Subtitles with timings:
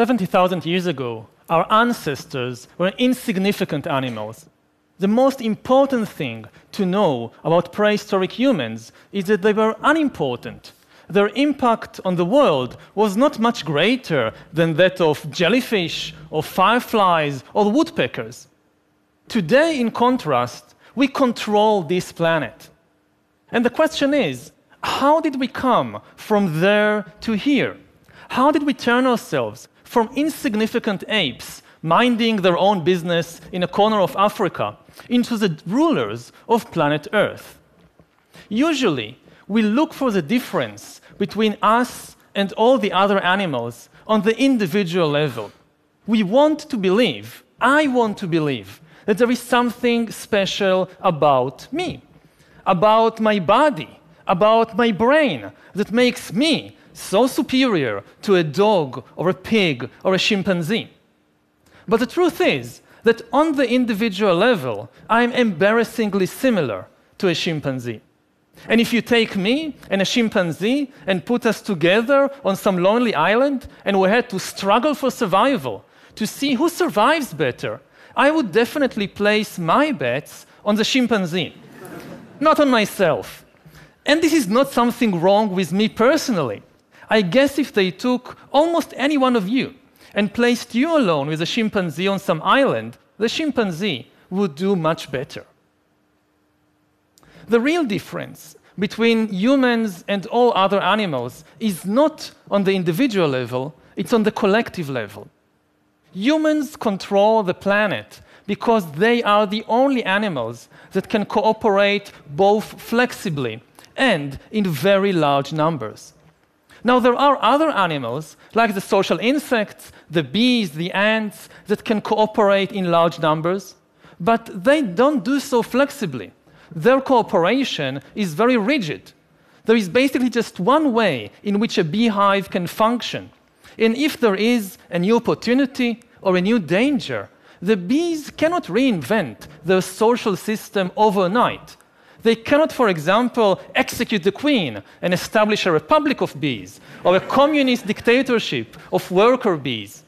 [0.00, 4.46] 70,000 years ago, our ancestors were insignificant animals.
[4.98, 10.72] The most important thing to know about prehistoric humans is that they were unimportant.
[11.10, 17.44] Their impact on the world was not much greater than that of jellyfish or fireflies
[17.52, 18.48] or woodpeckers.
[19.28, 22.70] Today, in contrast, we control this planet.
[23.52, 27.76] And the question is how did we come from there to here?
[28.30, 34.00] How did we turn ourselves from insignificant apes minding their own business in a corner
[34.00, 37.58] of Africa into the rulers of planet Earth?
[38.48, 44.38] Usually, we look for the difference between us and all the other animals on the
[44.38, 45.50] individual level.
[46.06, 52.00] We want to believe, I want to believe, that there is something special about me,
[52.64, 53.98] about my body,
[54.28, 60.14] about my brain that makes me so superior to a dog or a pig or
[60.14, 60.90] a chimpanzee.
[61.86, 66.86] But the truth is that on the individual level, I'm embarrassingly similar
[67.18, 68.00] to a chimpanzee.
[68.68, 73.14] And if you take me and a chimpanzee and put us together on some lonely
[73.14, 75.84] island and we had to struggle for survival
[76.16, 77.80] to see who survives better,
[78.14, 81.54] I would definitely place my bets on the chimpanzee,
[82.38, 83.46] not on myself.
[84.04, 86.62] And this is not something wrong with me personally.
[87.10, 89.74] I guess if they took almost any one of you
[90.14, 95.10] and placed you alone with a chimpanzee on some island, the chimpanzee would do much
[95.10, 95.44] better.
[97.48, 103.74] The real difference between humans and all other animals is not on the individual level,
[103.96, 105.28] it's on the collective level.
[106.12, 113.62] Humans control the planet because they are the only animals that can cooperate both flexibly
[113.96, 116.14] and in very large numbers.
[116.82, 122.00] Now, there are other animals, like the social insects, the bees, the ants, that can
[122.00, 123.74] cooperate in large numbers,
[124.18, 126.32] but they don't do so flexibly.
[126.74, 129.12] Their cooperation is very rigid.
[129.64, 133.30] There is basically just one way in which a beehive can function.
[133.78, 137.28] And if there is a new opportunity or a new danger,
[137.62, 141.76] the bees cannot reinvent their social system overnight.
[142.22, 147.20] They cannot, for example, execute the queen and establish a republic of bees or a
[147.20, 150.02] communist dictatorship of worker bees.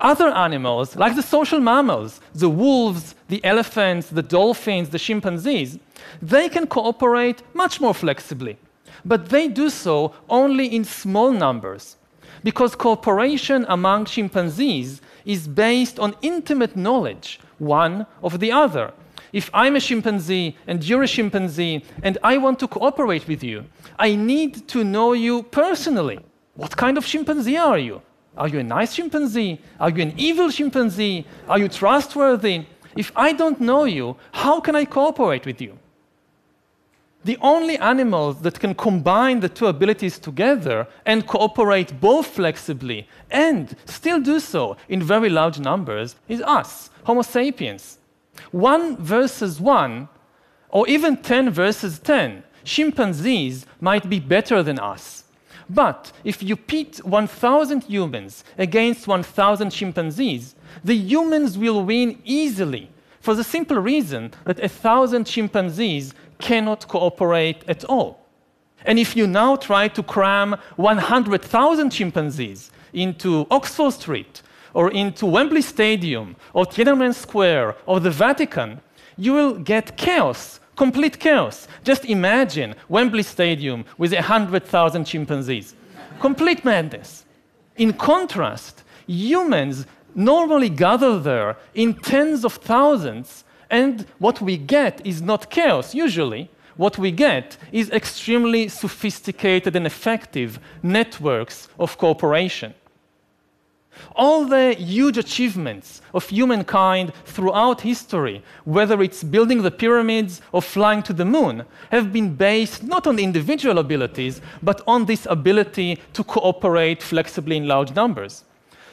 [0.00, 5.78] Other animals, like the social mammals, the wolves, the elephants, the dolphins, the chimpanzees,
[6.20, 8.58] they can cooperate much more flexibly.
[9.04, 11.96] But they do so only in small numbers,
[12.42, 18.92] because cooperation among chimpanzees is based on intimate knowledge, one of the other,
[19.34, 23.64] if I'm a chimpanzee and you're a chimpanzee and I want to cooperate with you,
[23.98, 26.20] I need to know you personally.
[26.54, 28.00] What kind of chimpanzee are you?
[28.36, 29.60] Are you a nice chimpanzee?
[29.80, 31.26] Are you an evil chimpanzee?
[31.48, 32.66] Are you trustworthy?
[32.96, 35.76] If I don't know you, how can I cooperate with you?
[37.24, 43.74] The only animals that can combine the two abilities together and cooperate both flexibly and
[43.86, 47.98] still do so in very large numbers is us, Homo sapiens.
[48.52, 50.08] 1 versus 1,
[50.70, 55.24] or even 10 versus 10, chimpanzees might be better than us.
[55.68, 62.90] But if you pit 1,000 humans against 1,000 chimpanzees, the humans will win easily
[63.20, 68.20] for the simple reason that 1,000 chimpanzees cannot cooperate at all.
[68.84, 74.42] And if you now try to cram 100,000 chimpanzees into Oxford Street
[74.74, 78.80] or into Wembley Stadium or Tiananmen Square or the Vatican,
[79.16, 81.68] you will get chaos, complete chaos.
[81.84, 85.74] Just imagine Wembley Stadium with 100,000 chimpanzees.
[86.20, 87.24] complete madness.
[87.76, 95.20] In contrast, humans normally gather there in tens of thousands, and what we get is
[95.20, 96.48] not chaos, usually.
[96.76, 102.74] What we get is extremely sophisticated and effective networks of cooperation.
[104.14, 111.02] All the huge achievements of humankind throughout history, whether it's building the pyramids or flying
[111.04, 116.24] to the moon, have been based not on individual abilities, but on this ability to
[116.24, 118.44] cooperate flexibly in large numbers.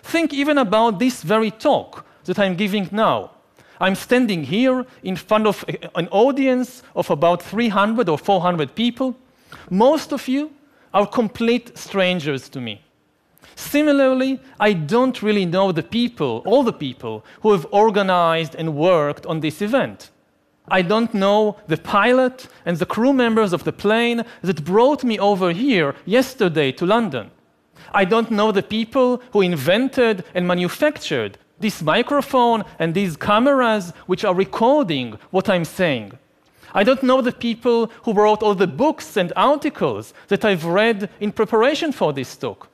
[0.04, 3.32] Think even about this very talk that I'm giving now.
[3.80, 5.66] I'm standing here in front of
[5.96, 9.16] an audience of about 300 or 400 people.
[9.70, 10.52] Most of you
[10.94, 12.82] are complete strangers to me.
[13.56, 19.26] Similarly, I don't really know the people, all the people, who have organized and worked
[19.26, 20.10] on this event.
[20.68, 25.20] I don't know the pilot and the crew members of the plane that brought me
[25.20, 27.32] over here yesterday to London.
[27.94, 34.26] I don't know the people who invented and manufactured this microphone and these cameras which
[34.26, 36.18] are recording what I'm saying.
[36.74, 41.10] I don't know the people who wrote all the books and articles that I've read
[41.20, 42.70] in preparation for this talk.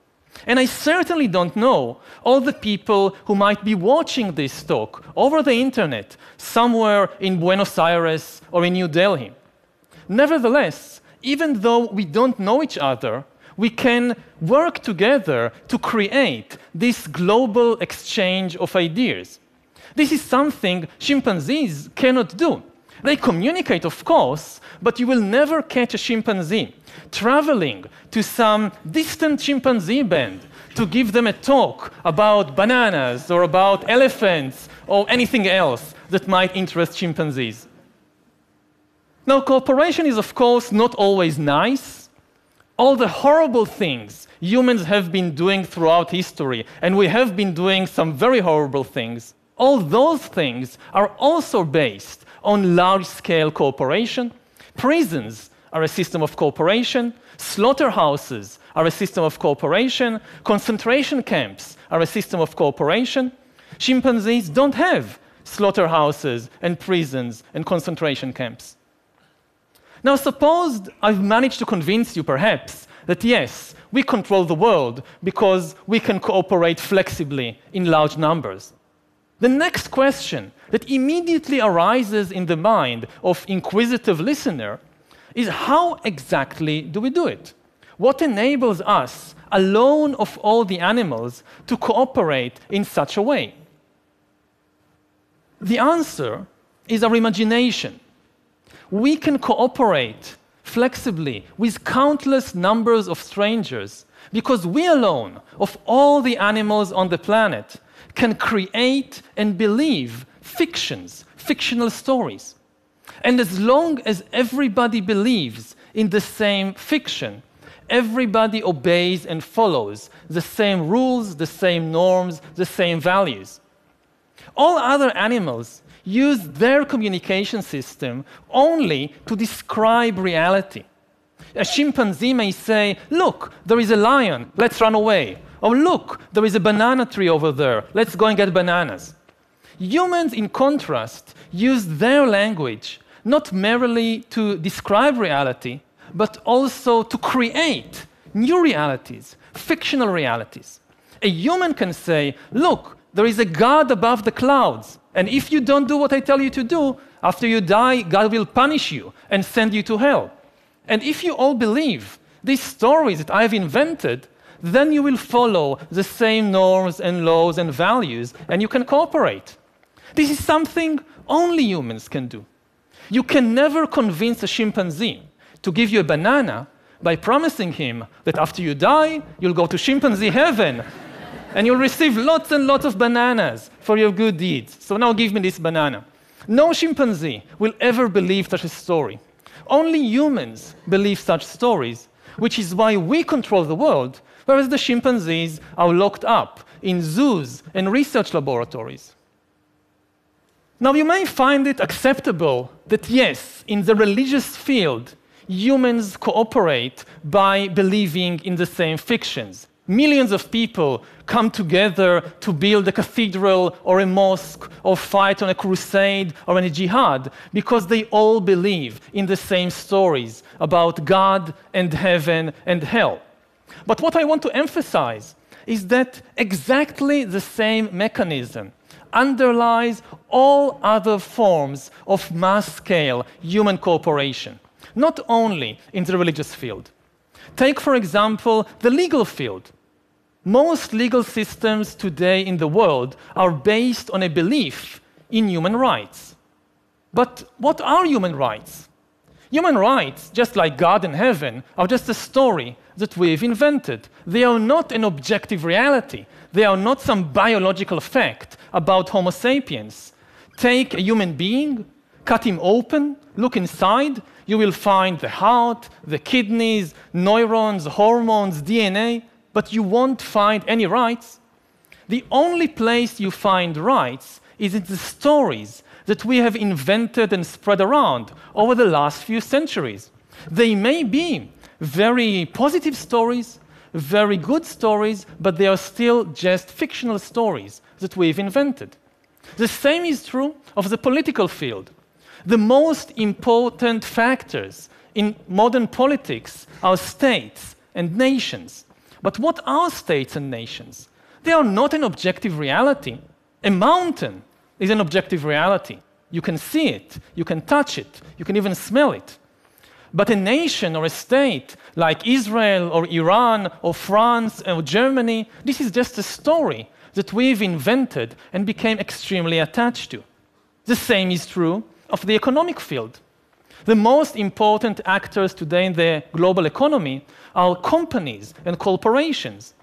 [0.45, 5.41] And I certainly don't know all the people who might be watching this talk over
[5.41, 9.33] the internet somewhere in Buenos Aires or in New Delhi.
[10.07, 13.25] Nevertheless, even though we don't know each other,
[13.57, 19.39] we can work together to create this global exchange of ideas.
[19.95, 22.61] This is something chimpanzees cannot do.
[23.03, 26.73] They communicate, of course, but you will never catch a chimpanzee
[27.11, 30.41] traveling to some distant chimpanzee band
[30.75, 36.55] to give them a talk about bananas or about elephants or anything else that might
[36.55, 37.67] interest chimpanzees.
[39.25, 42.09] Now, cooperation is, of course, not always nice.
[42.77, 47.87] All the horrible things humans have been doing throughout history, and we have been doing
[47.87, 54.31] some very horrible things, all those things are also based on large scale cooperation.
[54.77, 61.99] Prisons are a system of cooperation, slaughterhouses are a system of cooperation, concentration camps are
[61.99, 63.33] a system of cooperation.
[63.79, 68.77] Chimpanzees don't have slaughterhouses and prisons and concentration camps.
[70.03, 75.75] Now, suppose I've managed to convince you, perhaps, that yes, we control the world because
[75.85, 78.73] we can cooperate flexibly in large numbers.
[79.39, 84.79] The next question that immediately arises in the mind of inquisitive listener
[85.35, 87.53] is how exactly do we do it?
[87.97, 93.53] What enables us, alone of all the animals, to cooperate in such a way?
[95.61, 96.47] The answer
[96.87, 97.99] is our imagination.
[98.89, 106.37] We can cooperate flexibly with countless numbers of strangers because we alone, of all the
[106.37, 107.77] animals on the planet,
[108.17, 112.55] can create and believe fictions, fictional stories.
[113.23, 117.43] And as long as everybody believes in the same fiction,
[117.89, 123.61] everybody obeys and follows the same rules, the same norms, the same values.
[124.55, 130.83] All other animals use their communication system only to describe reality.
[131.55, 135.37] A chimpanzee may say, Look, there is a lion, let's run away.
[135.61, 139.13] Or look, there is a banana tree over there, let's go and get bananas.
[139.79, 145.81] Humans, in contrast, use their language not merely to describe reality,
[146.13, 150.79] but also to create new realities, fictional realities.
[151.21, 155.59] A human can say, Look, there is a God above the clouds, and if you
[155.59, 159.13] don't do what I tell you to do, after you die, God will punish you
[159.29, 160.31] and send you to hell.
[160.87, 164.27] And if you all believe these stories that I've invented,
[164.61, 169.57] then you will follow the same norms and laws and values, and you can cooperate.
[170.15, 172.45] This is something only humans can do.
[173.09, 175.21] You can never convince a chimpanzee
[175.61, 176.67] to give you a banana
[177.01, 180.83] by promising him that after you die, you'll go to chimpanzee heaven
[181.55, 184.77] and you'll receive lots and lots of bananas for your good deeds.
[184.79, 186.05] So now give me this banana.
[186.47, 189.19] No chimpanzee will ever believe such a story.
[189.67, 192.07] Only humans believe such stories,
[192.37, 197.63] which is why we control the world, whereas the chimpanzees are locked up in zoos
[197.73, 199.13] and research laboratories.
[200.79, 205.15] Now, you may find it acceptable that, yes, in the religious field,
[205.47, 209.67] humans cooperate by believing in the same fictions.
[209.87, 215.49] Millions of people come together to build a cathedral or a mosque or fight on
[215.49, 221.05] a crusade or in a jihad because they all believe in the same stories about
[221.05, 223.21] God and heaven and hell.
[223.85, 228.71] But what I want to emphasize is that exactly the same mechanism
[229.13, 234.59] underlies all other forms of mass scale human cooperation,
[234.95, 236.91] not only in the religious field.
[237.55, 239.71] Take, for example, the legal field.
[240.43, 246.35] Most legal systems today in the world are based on a belief in human rights.
[247.13, 248.87] But what are human rights?
[249.51, 254.09] Human rights, just like God and heaven, are just a story that we've invented.
[254.25, 256.25] They are not an objective reality.
[256.51, 260.13] They are not some biological fact about Homo sapiens.
[260.57, 261.85] Take a human being,
[262.25, 269.23] cut him open, look inside, you will find the heart, the kidneys, neurons, hormones, DNA,
[269.53, 271.39] but you won't find any rights.
[272.07, 277.45] The only place you find rights is in the stories that we have invented and
[277.45, 280.09] spread around over the last few centuries.
[280.49, 283.59] They may be very positive stories,
[283.93, 288.95] very good stories, but they are still just fictional stories that we've invented.
[289.57, 291.91] The same is true of the political field.
[292.45, 298.85] The most important factors in modern politics are states and nations.
[299.21, 301.09] But what are states and nations?
[301.43, 303.19] They are not an objective reality.
[303.63, 304.43] A mountain
[304.79, 305.99] is an objective reality.
[306.29, 309.37] You can see it, you can touch it, you can even smell it.
[310.13, 315.81] But a nation or a state like Israel or Iran or France or Germany, this
[315.81, 320.23] is just a story that we've invented and became extremely attached to.
[320.85, 323.19] The same is true of the economic field.
[323.85, 329.73] The most important actors today in the global economy are companies and corporations.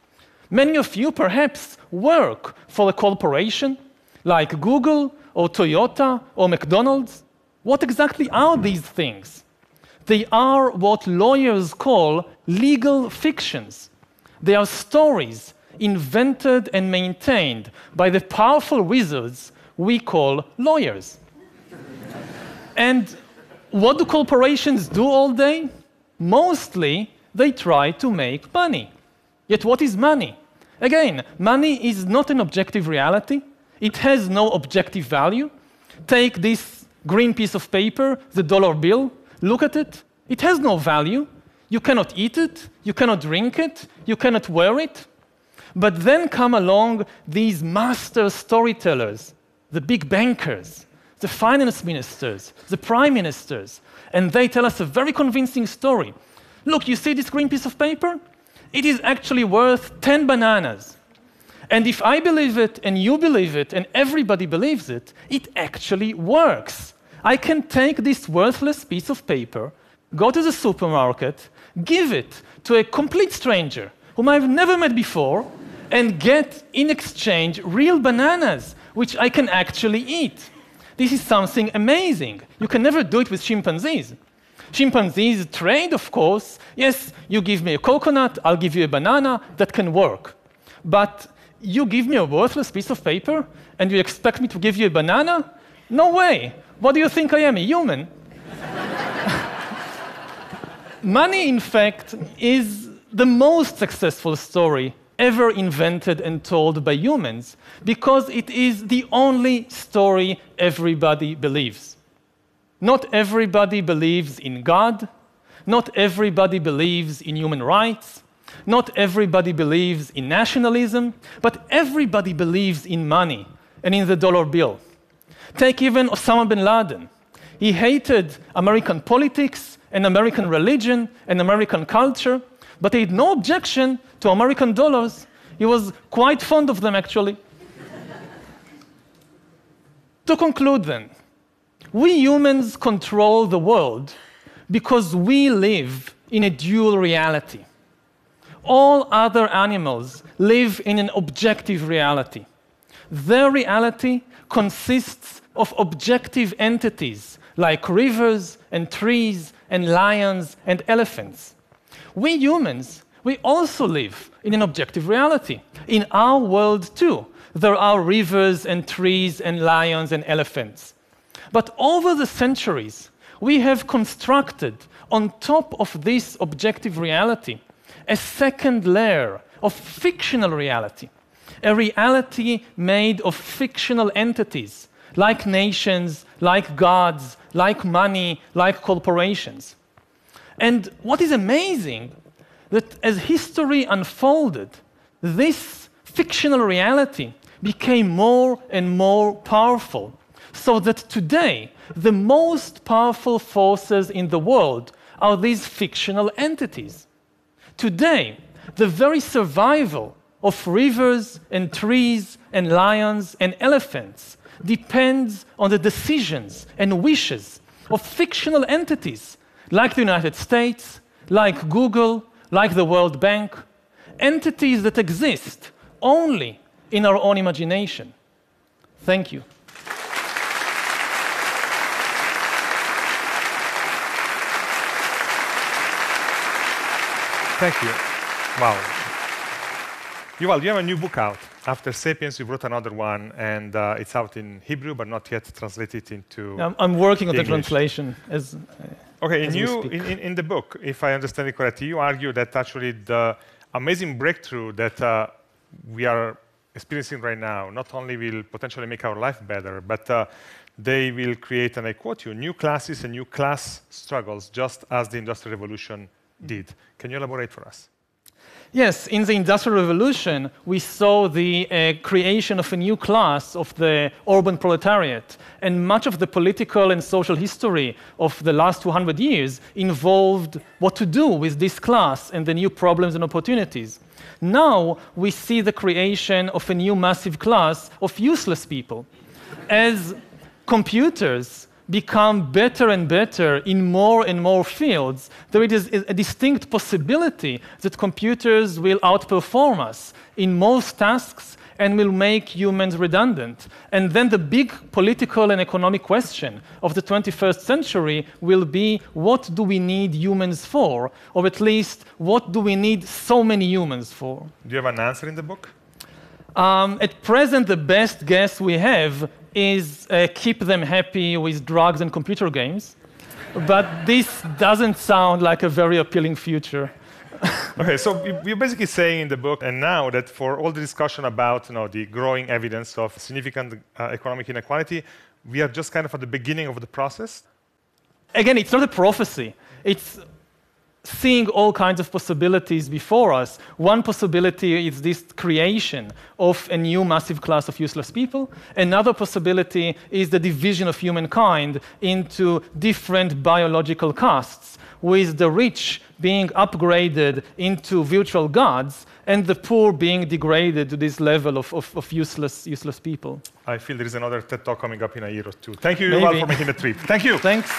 [0.50, 3.78] Many of you perhaps work for a corporation
[4.24, 7.22] like Google or Toyota or McDonald's.
[7.62, 9.43] What exactly are these things?
[10.06, 13.90] They are what lawyers call legal fictions.
[14.42, 21.18] They are stories invented and maintained by the powerful wizards we call lawyers.
[22.76, 23.16] and
[23.70, 25.68] what do corporations do all day?
[26.18, 28.90] Mostly, they try to make money.
[29.48, 30.36] Yet, what is money?
[30.80, 33.42] Again, money is not an objective reality,
[33.80, 35.50] it has no objective value.
[36.06, 39.10] Take this green piece of paper, the dollar bill,
[39.44, 40.02] look at it.
[40.28, 41.26] It has no value.
[41.68, 45.06] You cannot eat it, you cannot drink it, you cannot wear it.
[45.74, 49.34] But then come along these master storytellers,
[49.72, 50.86] the big bankers,
[51.18, 53.80] the finance ministers, the prime ministers,
[54.12, 56.14] and they tell us a very convincing story.
[56.64, 58.20] Look, you see this green piece of paper?
[58.72, 60.96] It is actually worth 10 bananas.
[61.70, 66.14] And if I believe it, and you believe it, and everybody believes it, it actually
[66.14, 66.93] works.
[67.24, 69.72] I can take this worthless piece of paper,
[70.14, 71.48] go to the supermarket,
[71.82, 75.50] give it to a complete stranger whom I've never met before,
[75.90, 80.50] and get in exchange real bananas, which I can actually eat.
[80.96, 82.42] This is something amazing.
[82.60, 84.14] You can never do it with chimpanzees.
[84.70, 86.58] Chimpanzees trade, of course.
[86.76, 90.36] Yes, you give me a coconut, I'll give you a banana, that can work.
[90.84, 91.26] But
[91.60, 93.46] you give me a worthless piece of paper
[93.78, 95.50] and you expect me to give you a banana?
[95.88, 96.54] No way.
[96.80, 98.08] What do you think I am, a human?
[101.02, 108.28] Money, in fact, is the most successful story ever invented and told by humans because
[108.28, 111.96] it is the only story everybody believes.
[112.80, 115.08] Not everybody believes in God,
[115.66, 118.22] not everybody believes in human rights,
[118.66, 123.46] not everybody believes in nationalism, but everybody believes in money
[123.82, 124.80] and in the dollar bill.
[125.56, 127.08] Take even Osama bin Laden.
[127.58, 132.40] He hated American politics and American religion and American culture,
[132.80, 135.26] but he had no objection to American dollars.
[135.58, 137.36] He was quite fond of them, actually.
[140.26, 141.10] to conclude, then,
[141.92, 144.12] we humans control the world
[144.70, 147.64] because we live in a dual reality
[148.64, 152.46] all other animals live in an objective reality.
[153.10, 161.54] Their reality consists of objective entities like rivers and trees and lions and elephants.
[162.14, 165.60] We humans, we also live in an objective reality.
[165.86, 170.94] In our world, too, there are rivers and trees and lions and elephants.
[171.52, 174.76] But over the centuries, we have constructed
[175.10, 177.60] on top of this objective reality
[178.08, 181.08] a second layer of fictional reality,
[181.62, 189.76] a reality made of fictional entities like nations, like gods, like money, like corporations.
[190.58, 192.12] And what is amazing
[192.70, 194.70] that as history unfolded,
[195.20, 197.32] this fictional reality
[197.62, 200.18] became more and more powerful,
[200.52, 207.06] so that today the most powerful forces in the world are these fictional entities.
[207.76, 208.38] Today,
[208.76, 216.66] the very survival of rivers and trees and lions and elephants depends on the decisions
[216.78, 217.60] and wishes
[217.90, 219.38] of fictional entities
[219.70, 223.56] like the United States, like Google, like the World Bank,
[224.20, 225.70] entities that exist
[226.02, 226.60] only
[226.90, 228.12] in our own imagination.
[229.00, 229.42] Thank you.
[237.58, 237.88] Thank you.
[238.60, 239.03] Wow.
[240.38, 241.38] Yuval, you have a new book out.
[241.64, 245.48] After Sapiens, you wrote another one, and uh, it's out in Hebrew, but not yet
[245.54, 246.60] translated into.
[246.60, 248.16] I'm, I'm working on the translation.
[248.28, 251.86] As, uh, okay, as in, you, in, in, the book, if I understand it correctly,
[251.86, 253.36] you argue that actually the
[253.74, 255.28] amazing breakthrough that uh,
[255.92, 256.36] we are
[256.74, 260.26] experiencing right now not only will potentially make our life better, but uh,
[260.76, 265.08] they will create, and I quote you, new classes and new class struggles, just as
[265.08, 266.08] the Industrial Revolution
[266.44, 266.74] did.
[266.98, 267.88] Can you elaborate for us?
[268.74, 273.72] Yes, in the Industrial Revolution, we saw the uh, creation of a new class of
[273.76, 275.36] the urban proletariat.
[275.62, 280.96] And much of the political and social history of the last 200 years involved what
[280.96, 284.00] to do with this class and the new problems and opportunities.
[284.40, 289.06] Now we see the creation of a new massive class of useless people.
[289.70, 290.16] As
[290.66, 297.60] computers become better and better in more and more fields, there is a distinct possibility
[297.80, 303.68] that computers will outperform us in most tasks and will make humans redundant.
[303.92, 309.50] And then the big political and economic question of the 21st century will be what
[309.54, 311.10] do we need humans for?
[311.34, 314.46] Or at least, what do we need so many humans for?
[314.66, 315.70] Do you have an answer in the book?
[316.56, 322.00] Um, at present, the best guess we have is uh, keep them happy with drugs
[322.00, 322.96] and computer games.
[323.66, 326.90] but this doesn't sound like a very appealing future.
[327.78, 331.24] okay, so you're basically saying in the book, and now that for all the discussion
[331.24, 335.02] about you know, the growing evidence of significant uh, economic inequality,
[335.48, 337.44] we are just kind of at the beginning of the process.
[338.34, 339.54] Again, it's not a prophecy.
[339.84, 340.18] It's
[341.04, 343.58] seeing all kinds of possibilities before us.
[343.76, 348.50] One possibility is this creation of a new massive class of useless people.
[348.76, 356.48] Another possibility is the division of humankind into different biological castes, with the rich being
[356.48, 362.10] upgraded into virtual gods and the poor being degraded to this level of, of, of
[362.10, 363.40] useless, useless people.
[363.66, 365.74] I feel there is another TED Talk coming up in a year or two.
[365.74, 366.96] Thank you, Yuval, for making the trip.
[366.96, 367.36] Thank you.
[367.38, 367.70] Thanks.